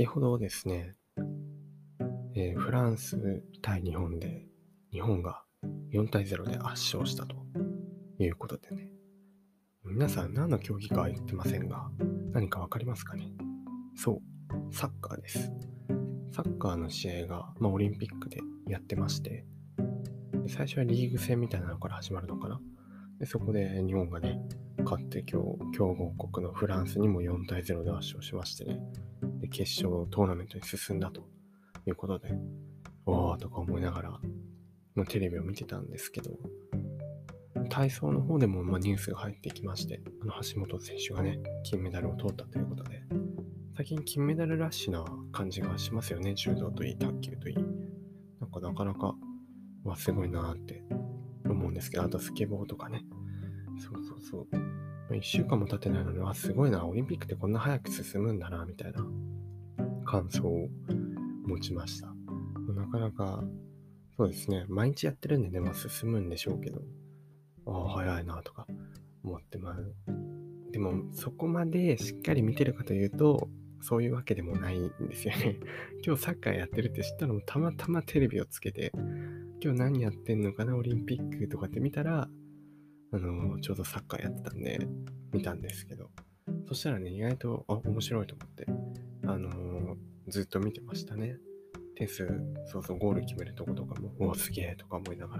[0.00, 0.94] 先ほどですね、
[2.34, 4.46] えー、フランス対日本で
[4.90, 5.42] 日本が
[5.92, 7.36] 4対0で圧勝したと
[8.18, 8.88] いうことでね、
[9.84, 11.90] 皆さん何の競技かは言ってませんが、
[12.32, 13.26] 何かわかりますかね？
[13.94, 15.52] そう、サッカーです。
[16.32, 18.38] サッカーの試合が、まあ、オリンピックで
[18.68, 19.44] やってまして、
[20.48, 22.58] 最初はリーグ戦みたいなのから始まるのかな？
[23.18, 24.40] でそこで日本がね、
[24.82, 28.80] 勝って今日、強豪国のフランスにも4対0で圧勝しましてね、
[29.40, 31.28] で決勝トーナメントに進んだと
[31.86, 32.34] いうことで、
[33.06, 34.10] おーとか思いながら、
[34.94, 36.38] まあ、テレビを見てたんですけど、
[37.68, 43.02] 体操の方でもまニュースが入ってきまして、あの橋本選手がね、金メダルを取ったということで、
[43.76, 47.56] 最近金メダルラッシュな感じがしますよね、柔道といい、卓球といい。
[48.40, 49.14] なんかなかなか、
[49.84, 50.84] わ、すごいなーって
[51.44, 53.04] 思うんですけど、あとスケボーとかね。
[53.78, 54.89] そうそうそう。
[55.14, 59.04] 1週間も経ってないのに、わ、すごいな、オリンピックってこんな早く進むんだな、みたいな
[60.04, 60.68] 感想を
[61.46, 62.08] 持ちました。
[62.74, 63.44] なかなか、
[64.16, 66.82] そうですね、毎日やってるんでね、まあ進むんでしょうけど、
[67.66, 68.66] ああ、早いな、とか
[69.24, 69.94] 思ってまう。
[70.72, 73.48] でも、そこまでしっかり見てるかというと、
[73.82, 75.58] そういうわけでもないんですよね。
[76.04, 78.92] 今日サッカーやってるって知ったのもたまたまテレビをつけて、
[79.62, 82.28] 今日何やってんのかな、オリンピックとかって見たら、
[83.12, 84.86] あの、ちょうどサッカーやってたんで、
[85.32, 86.10] 見たんですけど、
[86.68, 88.66] そしたらね、意外と、あ、面白いと思って、
[89.26, 89.96] あの
[90.28, 91.36] ずっと見てましたね。
[91.94, 92.26] 点数、
[92.66, 95.36] そうそう、ゴール決めるとことかも、おすげえとか思いなが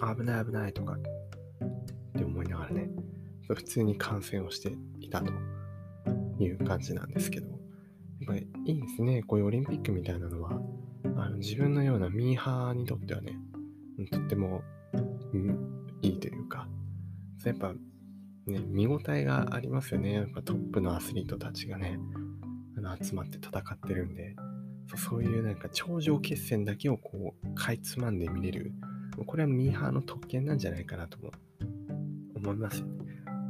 [0.00, 0.94] ら、危ない危ないとか。
[0.94, 0.98] っ
[2.16, 2.90] て思いながらね、
[3.48, 5.32] 普通に観戦をしていたと
[6.38, 7.58] いう感じなんですけど、やっ
[8.26, 10.60] ぱりいいですね、こういうオリンピックみたいなのは、
[11.16, 13.36] あの自分のようなミーハーにとってはね、
[14.10, 14.62] とっても、
[17.48, 17.74] やっぱ
[18.46, 20.12] ね、見応えがありますよね。
[20.12, 21.98] やっぱトップのアスリートたちがね、
[22.76, 24.36] あの集まって戦ってるんで、
[24.96, 28.72] そういうなんか頂上決戦だけをこう、かいつまんで見れる。
[29.26, 31.30] これはミーハーの特権なんじゃないかなとも
[32.34, 32.84] 思います。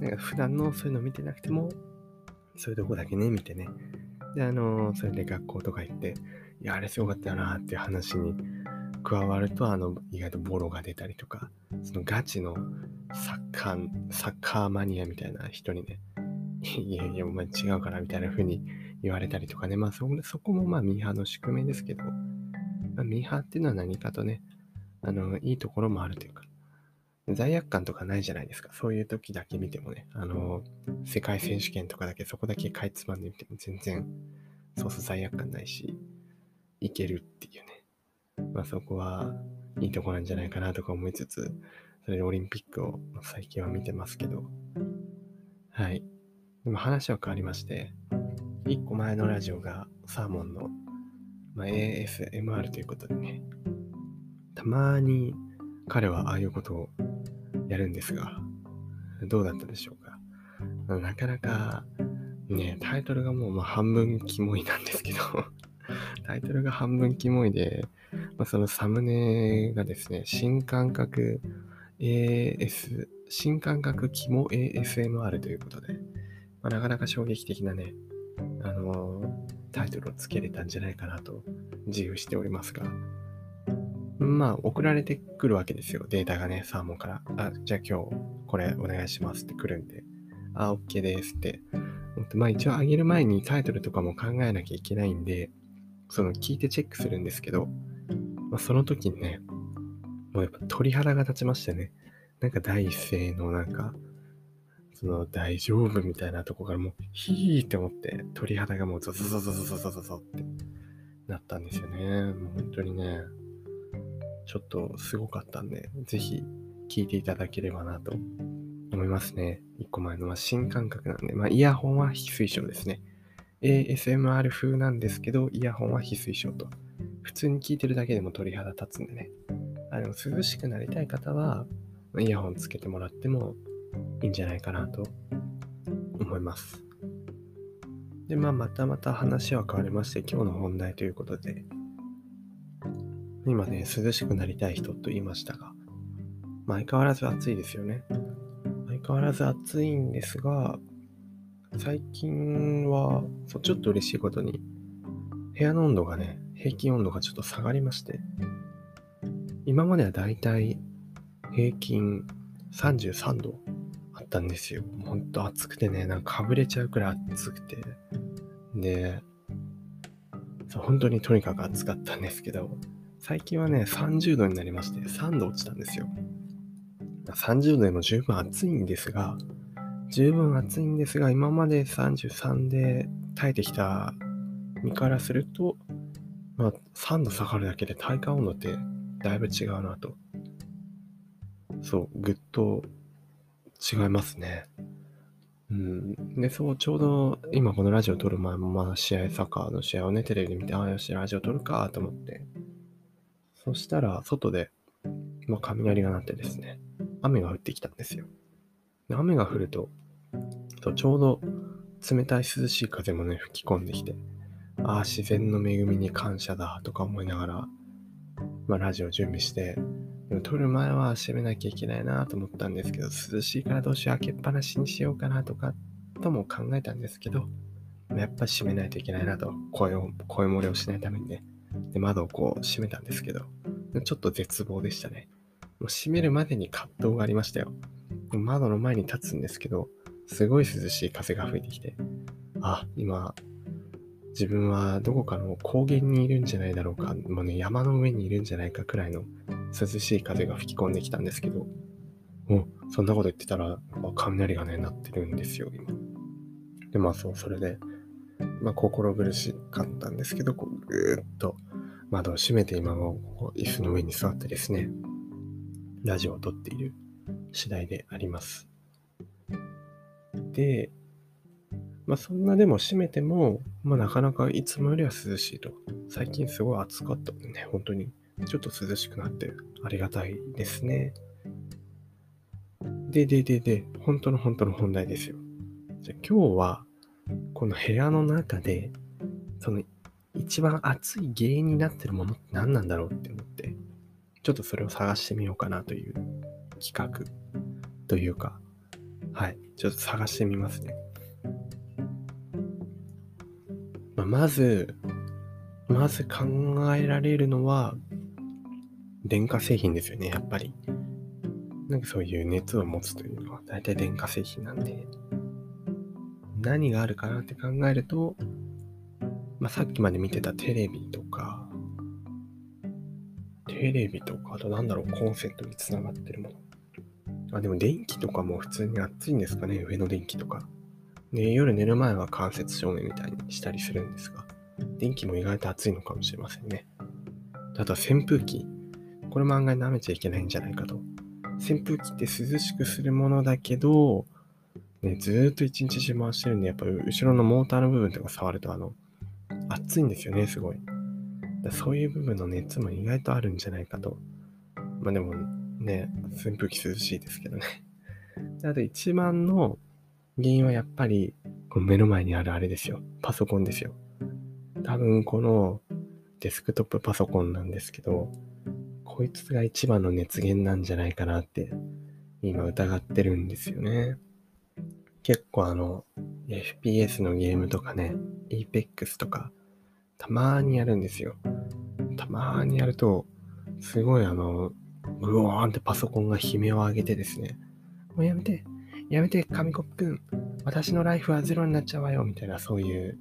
[0.01, 1.71] なんか普段のそういうの見てなくても、
[2.57, 3.69] そういうとこだけね、見てね。
[4.37, 6.15] で、あのー、それで学校とか行って、
[6.61, 8.35] いや、あれすごかったよなっていう話に
[9.03, 11.51] 加わると、あの、意外とボロが出たりとか、
[11.83, 12.55] そのガチの
[13.15, 16.01] サッカー、サッカーマニアみたいな人にね、
[16.79, 18.63] いやいや、お前違うからみたいな風に
[19.03, 24.43] 言われたりとかね、まあそそこもまあミーハーの宿命ですけど、まあ、ミーハーっていうのは何かとね、
[25.01, 26.45] あの、いいところもあるというか、
[27.29, 28.71] 罪悪感とかないじゃないですか。
[28.73, 30.65] そういう時だけ見てもね、あの、
[31.05, 34.07] 世界選手権とかだけそこだけかいつまんでみても全然、
[34.77, 35.97] そうそう罪悪感ないし、
[36.81, 38.51] いけるっていうね。
[38.53, 39.35] まあそこは
[39.81, 41.55] いいとこなんじゃないかなとか思いつつ、
[42.05, 44.45] それでオリンピックを最近は見てますけど、
[45.71, 46.03] はい。
[46.65, 47.93] でも話は変わりまして、
[48.67, 50.69] 一個前のラジオがサーモンの、
[51.55, 53.43] まあ、ASMR ということでね、
[54.55, 55.35] たまに
[55.89, 56.89] 彼はああいうことを
[57.69, 58.39] やるんですが、
[59.27, 60.19] どうだったでしょうか？
[60.99, 61.85] なかなか、
[62.51, 65.19] ね、タイトルがもうま半分キモいなんですけど
[66.27, 67.87] タイトルが半分キモいで、
[68.37, 71.41] まあ、そのサムネがですね、新感覚
[72.05, 75.95] AS、新感覚肝 ASMR ということで、
[76.61, 77.95] まあ、なかなか衝撃的なね、
[78.63, 79.27] あのー、
[79.73, 81.43] タイトルをつけれたんじゃないかなと
[81.87, 82.85] 自由しておりますが、
[84.19, 86.05] まあ、送られてくるわけですよ。
[86.07, 87.23] データがね、サーモンから。
[87.39, 88.17] あ、じゃあ今日
[88.47, 90.05] これお願いしますって来るんで、
[90.53, 91.63] あ、OK ですって。
[92.35, 95.51] まあ一応あげる前にタイトルとかも考えなきゃいけないんで、
[96.11, 97.67] その聞いてチェックするんですけど、
[98.51, 99.41] まあ、その時にね、
[100.35, 101.93] もうやっぱ鳥肌が立ちましてね、
[102.41, 103.95] なんか第一声のなんか、
[104.95, 110.45] その大丈夫みたいなとこからもうヒーって思って鳥肌がもうゾゾゾゾゾゾゾゾって
[111.29, 112.33] なったんですよね。
[112.33, 113.21] もう本当にね、
[114.47, 116.43] ちょっとすごかったんで、ぜひ
[116.91, 118.13] 聞いていただければなと
[118.93, 119.63] 思いますね。
[119.79, 123.01] 一個前のは新感覚なんで、まあ、イヤホンは非推奨ですね。
[123.63, 126.69] ASMR 風なんですけど、イヤホンは非推奨と。
[127.23, 129.31] 普通に聞いてるだけでも鳥肌立つんでね。
[129.95, 131.67] あでも涼しくなりたい方は、
[132.19, 133.55] イヤホンつけてもらっても
[134.23, 135.07] いいんじゃないかなと
[136.19, 136.83] 思います。
[138.27, 141.65] で、まあ、またまた話は変わりまして、今日の本題ということで、
[143.47, 145.73] 今ね、涼しくなりたい人と言いましたが、
[146.67, 148.03] 相変わらず暑いですよね。
[148.89, 150.77] 相変わらず暑いんですが、
[151.79, 154.61] 最近は、そう、ちょっと嬉しいことに、
[155.57, 158.19] 部屋の温度がね、平均温度がちょっと下がりまして、
[159.67, 160.79] 今まではだいたい
[161.55, 162.27] 平均
[162.73, 163.55] 33度
[164.15, 164.83] あったんですよ。
[165.05, 167.79] ほんと暑くてね、なんかかぶれちゃうくらい暑くて。
[168.75, 169.23] で、
[170.69, 172.71] そう本当にとにかく暑かったんですけど、
[173.21, 176.09] 最近はね、30度になりまして、3度落ちたんですよ。
[177.27, 179.39] 30度でも十分暑いんですが、
[180.11, 184.13] 十分暑いんですが、今まで33で耐えてきた
[184.83, 185.79] 身からすると、
[186.57, 188.77] まあ、3度下がるだけで体感温度って
[189.25, 190.17] だいぶ違うなと。
[191.83, 192.83] そう、ぐっと
[193.81, 194.67] 違いますね。
[195.71, 196.15] うん。
[196.39, 202.45] で、そう、ちょうど今このラジオ撮る前も、まあ、試合、サッカーの試合をね、テレビで見て、ああ、よし、ラジオ撮るかと思って、
[203.55, 204.71] そしたら、外で、
[205.49, 206.79] まあ、雷が鳴ってですね、
[207.23, 208.27] 雨が降ってきたんですよ。
[209.09, 209.89] で雨が降ると、
[210.95, 211.41] ちょうど
[212.11, 214.15] 冷たい涼しい風もね、吹き込んできて、
[214.83, 217.69] ああ、自然の恵みに感謝だとか思いながら、
[218.67, 219.77] まあ、ラジオ準備して、
[220.29, 225.75] でも撮る前は閉めなきゃいけないなと思ったんですけど、涼しいからどうしよう、開けっぱなしにしようかなとか、
[226.23, 227.47] とも考えたんですけど、
[228.17, 231.45] やっぱ閉めないといけないなと、声を、声漏れをしないためにね。
[231.93, 233.41] で、窓をこう閉めたんですけど、
[234.05, 235.29] ちょっと絶望でしたね。
[235.81, 237.73] もう閉めるまでに葛藤がありましたよ。
[238.33, 239.89] 窓の前に立つんですけど、
[240.27, 241.97] すごい涼しい風が吹いてきて、
[242.63, 243.35] あ、今、
[244.35, 249.23] 自分はどこかの高原にいるんじゃないだろうか、まあね、山の上にいるんじゃないかくらいの
[249.81, 251.67] 涼しい風が吹き込んできたんですけど、
[252.51, 253.79] お、そんなこと言ってたら、
[254.17, 255.87] 雷がね、鳴ってるんですよ、今。
[256.91, 257.79] で、まあそう、それで、
[258.61, 261.57] まあ心苦しかったんですけど、こうぐーっと
[262.11, 264.91] 窓を閉めて今も椅子の上に座ってですね、
[266.05, 266.93] ラジオを撮っている
[267.53, 268.69] 次第であります。
[270.53, 270.91] で、
[272.07, 275.73] まあそんなでも閉めても、まあなかなかいつもよりは涼しいと。
[276.09, 278.13] 最近すごい暑かったんでね、本当に
[278.47, 279.53] ちょっと涼しくなって
[279.83, 281.15] ありがたいですね。
[283.11, 285.37] で、で、で、で、本当の本当の本題ですよ。
[286.03, 286.85] じゃ今日は、
[287.55, 288.91] この部屋の中で、
[289.61, 289.83] その
[290.35, 293.77] 一番暑い原因になってるものって何なんだろうって思って、
[294.43, 296.15] ちょっとそれを探してみようかなという
[296.81, 297.25] 企画
[298.09, 298.59] というか、
[299.33, 300.95] はい、ちょっと探してみますね。
[304.25, 304.95] ま、ず、
[305.89, 307.95] まず考えられるのは、
[309.25, 310.75] 電化製品ですよね、やっぱり。
[311.89, 315.07] なんかそういう熱を持つというのは、大体電化製品なんで、
[316.61, 318.37] 何があるかなって考えると、
[319.61, 321.69] まあ、さっきまで見てたテレビとか、
[323.67, 326.57] テレビとか、あとなんだろう、コンセントにつながってるもの。
[327.53, 330.69] あ、でも電気とかも普通に暑いんですかね、上の電気とか。
[331.35, 334.45] で、夜寝る前は間接照明みたいにしたりするんですが、
[334.99, 336.87] 電気も意外と暑いのかもしれませんね。
[337.77, 338.65] あとは扇風機。
[339.31, 341.01] これも案外舐めちゃいけないんじゃないかと。
[341.57, 344.27] 扇風機って涼しくするものだけど、
[345.03, 348.95] ね、ずーっと一日中回してるんで、やっぱ後ろのモーターの部分とか触ると、あの、
[349.69, 350.77] 暑いんですよね、すごい。
[351.71, 354.19] そういう部分の熱も意外とあるんじゃないかと。
[355.01, 355.35] まあでも、
[355.81, 357.65] ね、扇風機涼しいですけどね。
[358.61, 359.79] であと一番の
[360.37, 361.35] 原因はやっぱり、
[361.71, 363.01] この目の前にあるあれですよ。
[363.23, 363.95] パソコンですよ。
[364.85, 365.81] 多分この
[366.41, 368.31] デスクトップパソコンなんですけど、
[369.05, 371.73] こいつが一番の熱源なんじゃないかなって
[372.43, 374.17] 今疑ってるんですよね。
[375.23, 376.05] 結構あの
[376.49, 378.15] FPS のゲームとかね、
[378.51, 379.51] Apex とか
[380.19, 381.37] たまーにやるんですよ。
[382.17, 383.27] たまーにやると、
[383.81, 384.73] すごいあの、
[385.21, 387.59] ブワーンってパソコンが悲鳴を上げてですね、
[388.15, 388.65] もうやめて、
[389.11, 390.21] やめて、紙コップくん、
[390.65, 393.19] 私のライフはゼロになっちゃうわよ、みたいな、そういう、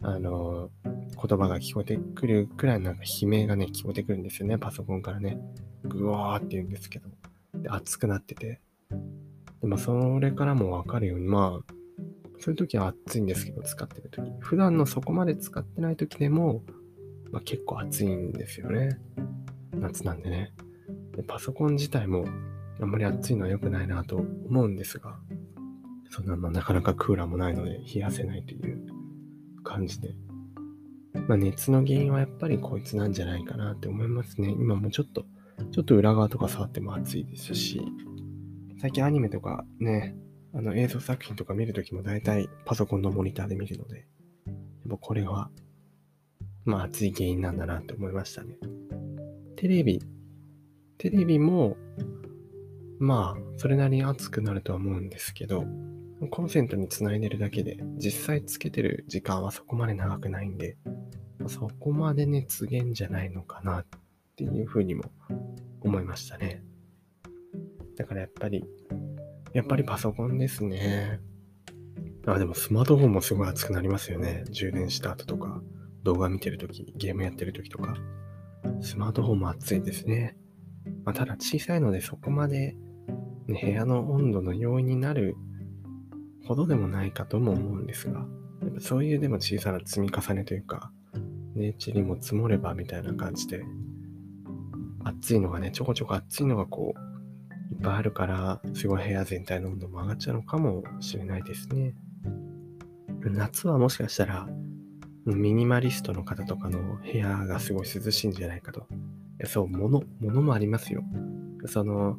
[0.00, 5.38] あの、言葉が聞こえてくるくらいなんか悲鳴がね、聞こえてくるんですよね、パソコンからね。
[5.84, 7.08] ぐわーって言うんですけど。
[7.54, 8.60] で、熱くなってて。
[9.60, 11.74] で、まあ、それからもわかるように、まあ、
[12.40, 14.32] そういう時は暑いんですけど、使ってる時。
[14.40, 16.62] 普段のそこまで使ってない時でも、
[17.30, 18.98] まあ、結構暑いんですよね。
[19.72, 20.52] 夏なんでね。
[21.16, 22.24] でパソコン自体も
[22.82, 25.16] あんまり暑いのは良くないなと思うんですが、
[26.10, 28.86] そんな、ま、なかなかクーラーもないので冷やせないという
[29.62, 30.14] 感じで。
[31.28, 34.50] まあ、熱の原因はやっぱりこいつなんじゃないかなって思いますね。
[34.50, 35.24] 今もちょっと、
[35.70, 37.80] ちょっと裏側とか触っても暑いですし、
[38.80, 40.16] 最近アニメとかね、
[40.52, 44.08] あの映像作品とか見るときも大体パソコンのモニターで見るので、
[44.46, 45.50] やっぱこれは、
[46.64, 48.58] まあ熱い原因なんだなって思いましたね。
[49.56, 50.02] テレビ、
[50.98, 51.76] テレビも、
[53.02, 55.64] まあ、それなりに熱くなるとは思うんですけど、
[56.30, 60.76] コンセントにつないでるだけで、実際つけてる時間はそこまで長くないんで、
[61.48, 63.86] そこまで熱源じゃないのかなっ
[64.36, 65.02] ていうふうにも
[65.80, 66.62] 思いましたね。
[67.96, 68.64] だからやっぱり、
[69.52, 71.18] やっぱりパソコンですね。
[72.26, 74.44] あ、でもスマートフォンもすごい熱くなりますよね。
[74.50, 75.60] 充電した後とか。
[76.04, 77.96] 動画見てるとき、ゲームやってるときとか、
[78.80, 80.36] スマートフォンも暑いですね。
[81.04, 82.76] まあ、ただ小さいのでそこまで、
[83.46, 85.36] 部屋の温度の要因になる
[86.46, 88.20] ほどでもないかとも思うんですが、
[88.62, 90.92] やっぱそういうでも小さな積み重ねというか、
[91.54, 93.64] ね、塵も積もればみたいな感じで、
[95.04, 101.94] 暑いのがね、ちょこちょこ暑いのがこう、いっぱいあるから、すごい部屋全体の温度も上がっちゃうのかもしれないですね。
[103.24, 104.48] 夏はもしかしたら、
[105.24, 108.80] ミニマリストの方とかの部屋がすごい涼しいんじゃないかと。
[108.80, 108.84] い
[109.38, 111.02] やそう、物、物もありますよ。
[111.66, 112.18] その、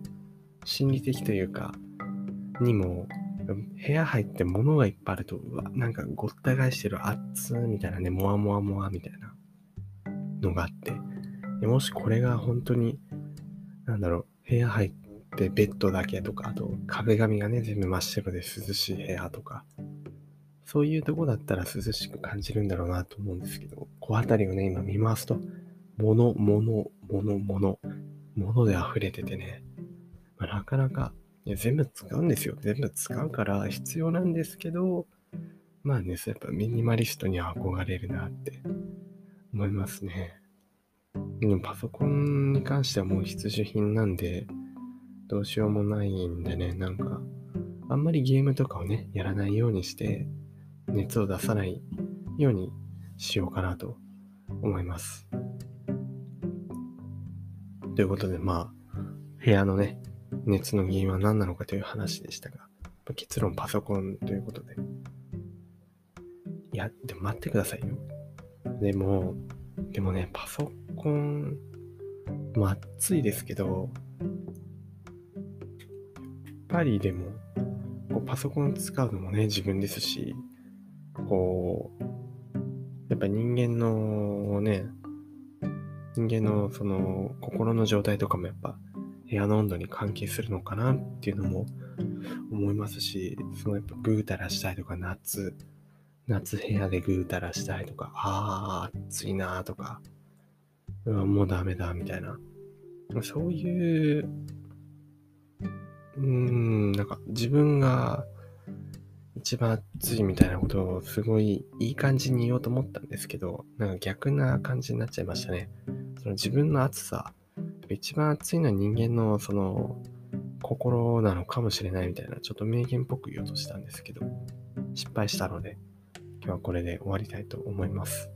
[0.65, 1.73] 心理的というか、
[2.61, 3.07] にも、
[3.45, 9.33] 部屋入って物がいっぱいあると、うわ、なんかごった返してる熱みたいなね、モワモワモワみたいな
[10.41, 10.93] のがあって、
[11.59, 12.99] でもしこれが本当に、
[13.85, 14.93] なんだろう、部屋入っ
[15.37, 19.65] てベッドだけとか、あと壁紙がね、全部真っ白で涼しい部屋とか、
[20.65, 25.39] そういうとこだったら涼しく感じるんだろうなと思うんですけど、こうあたりをね、今見回すと、
[25.97, 27.79] 物、物、物、物、
[28.35, 29.62] 物で溢れててね、
[30.47, 31.13] なかなか、
[31.45, 32.55] いや全部使うんですよ。
[32.59, 35.07] 全部使うから必要なんですけど、
[35.83, 38.61] まあね、そうやっぱミニマリストには憧れるなって
[39.53, 40.39] 思いますね。
[41.39, 44.47] でもパソコンに関してはもう必需品なんで、
[45.27, 47.21] どうしようもないんでね、なんか、
[47.89, 50.27] あんまりゲームとかをね、やらないようにして、
[50.87, 51.81] 熱を出さない
[52.37, 52.71] ように
[53.17, 53.97] しようかなと
[54.61, 55.27] 思います。
[57.95, 59.03] ということで、まあ、
[59.43, 59.99] 部屋のね、
[60.45, 62.67] 熱の原因は何なのかという話でしたが、
[63.15, 64.75] 結論パソコンということで。
[66.73, 67.97] いや、でも待ってくださいよ。
[68.79, 69.35] でも、
[69.91, 71.57] でもね、パソコン、
[72.55, 74.29] まあ、暑いですけど、やっ
[76.67, 77.31] ぱりでも、
[78.11, 80.35] こうパソコン使うのもね、自分ですし、
[81.27, 82.03] こう、
[83.09, 84.85] やっぱ人間のね、
[86.15, 88.77] 人間のその心の状態とかもやっぱ
[89.29, 91.65] 部屋の温度に関係するのかなっていうのも
[92.51, 95.55] 思いますし、そのやっぱぐうたらしたいとか夏、
[96.27, 100.01] 夏部屋でぐうたらしたいとか、ああ、暑いなとか、
[101.05, 102.37] うわ、もうダメだみたいな。
[103.21, 104.29] そういう、
[106.17, 108.25] うーん、なんか自分が
[109.35, 115.69] 一番暑いみたいなことをすごいいい感じに言おうと思ったんですけど、なんか逆な感じになっちゃいましたね。
[116.21, 117.33] その自分の暑さ、
[117.93, 120.01] 一番熱いのは人間のその
[120.61, 124.21] 心なのかもしれないみたいな、ちょっと名言っぽく言おうとしたんですけど、
[124.95, 125.77] 失敗したので、
[126.41, 128.29] 今日はこれで終わりたいと思います。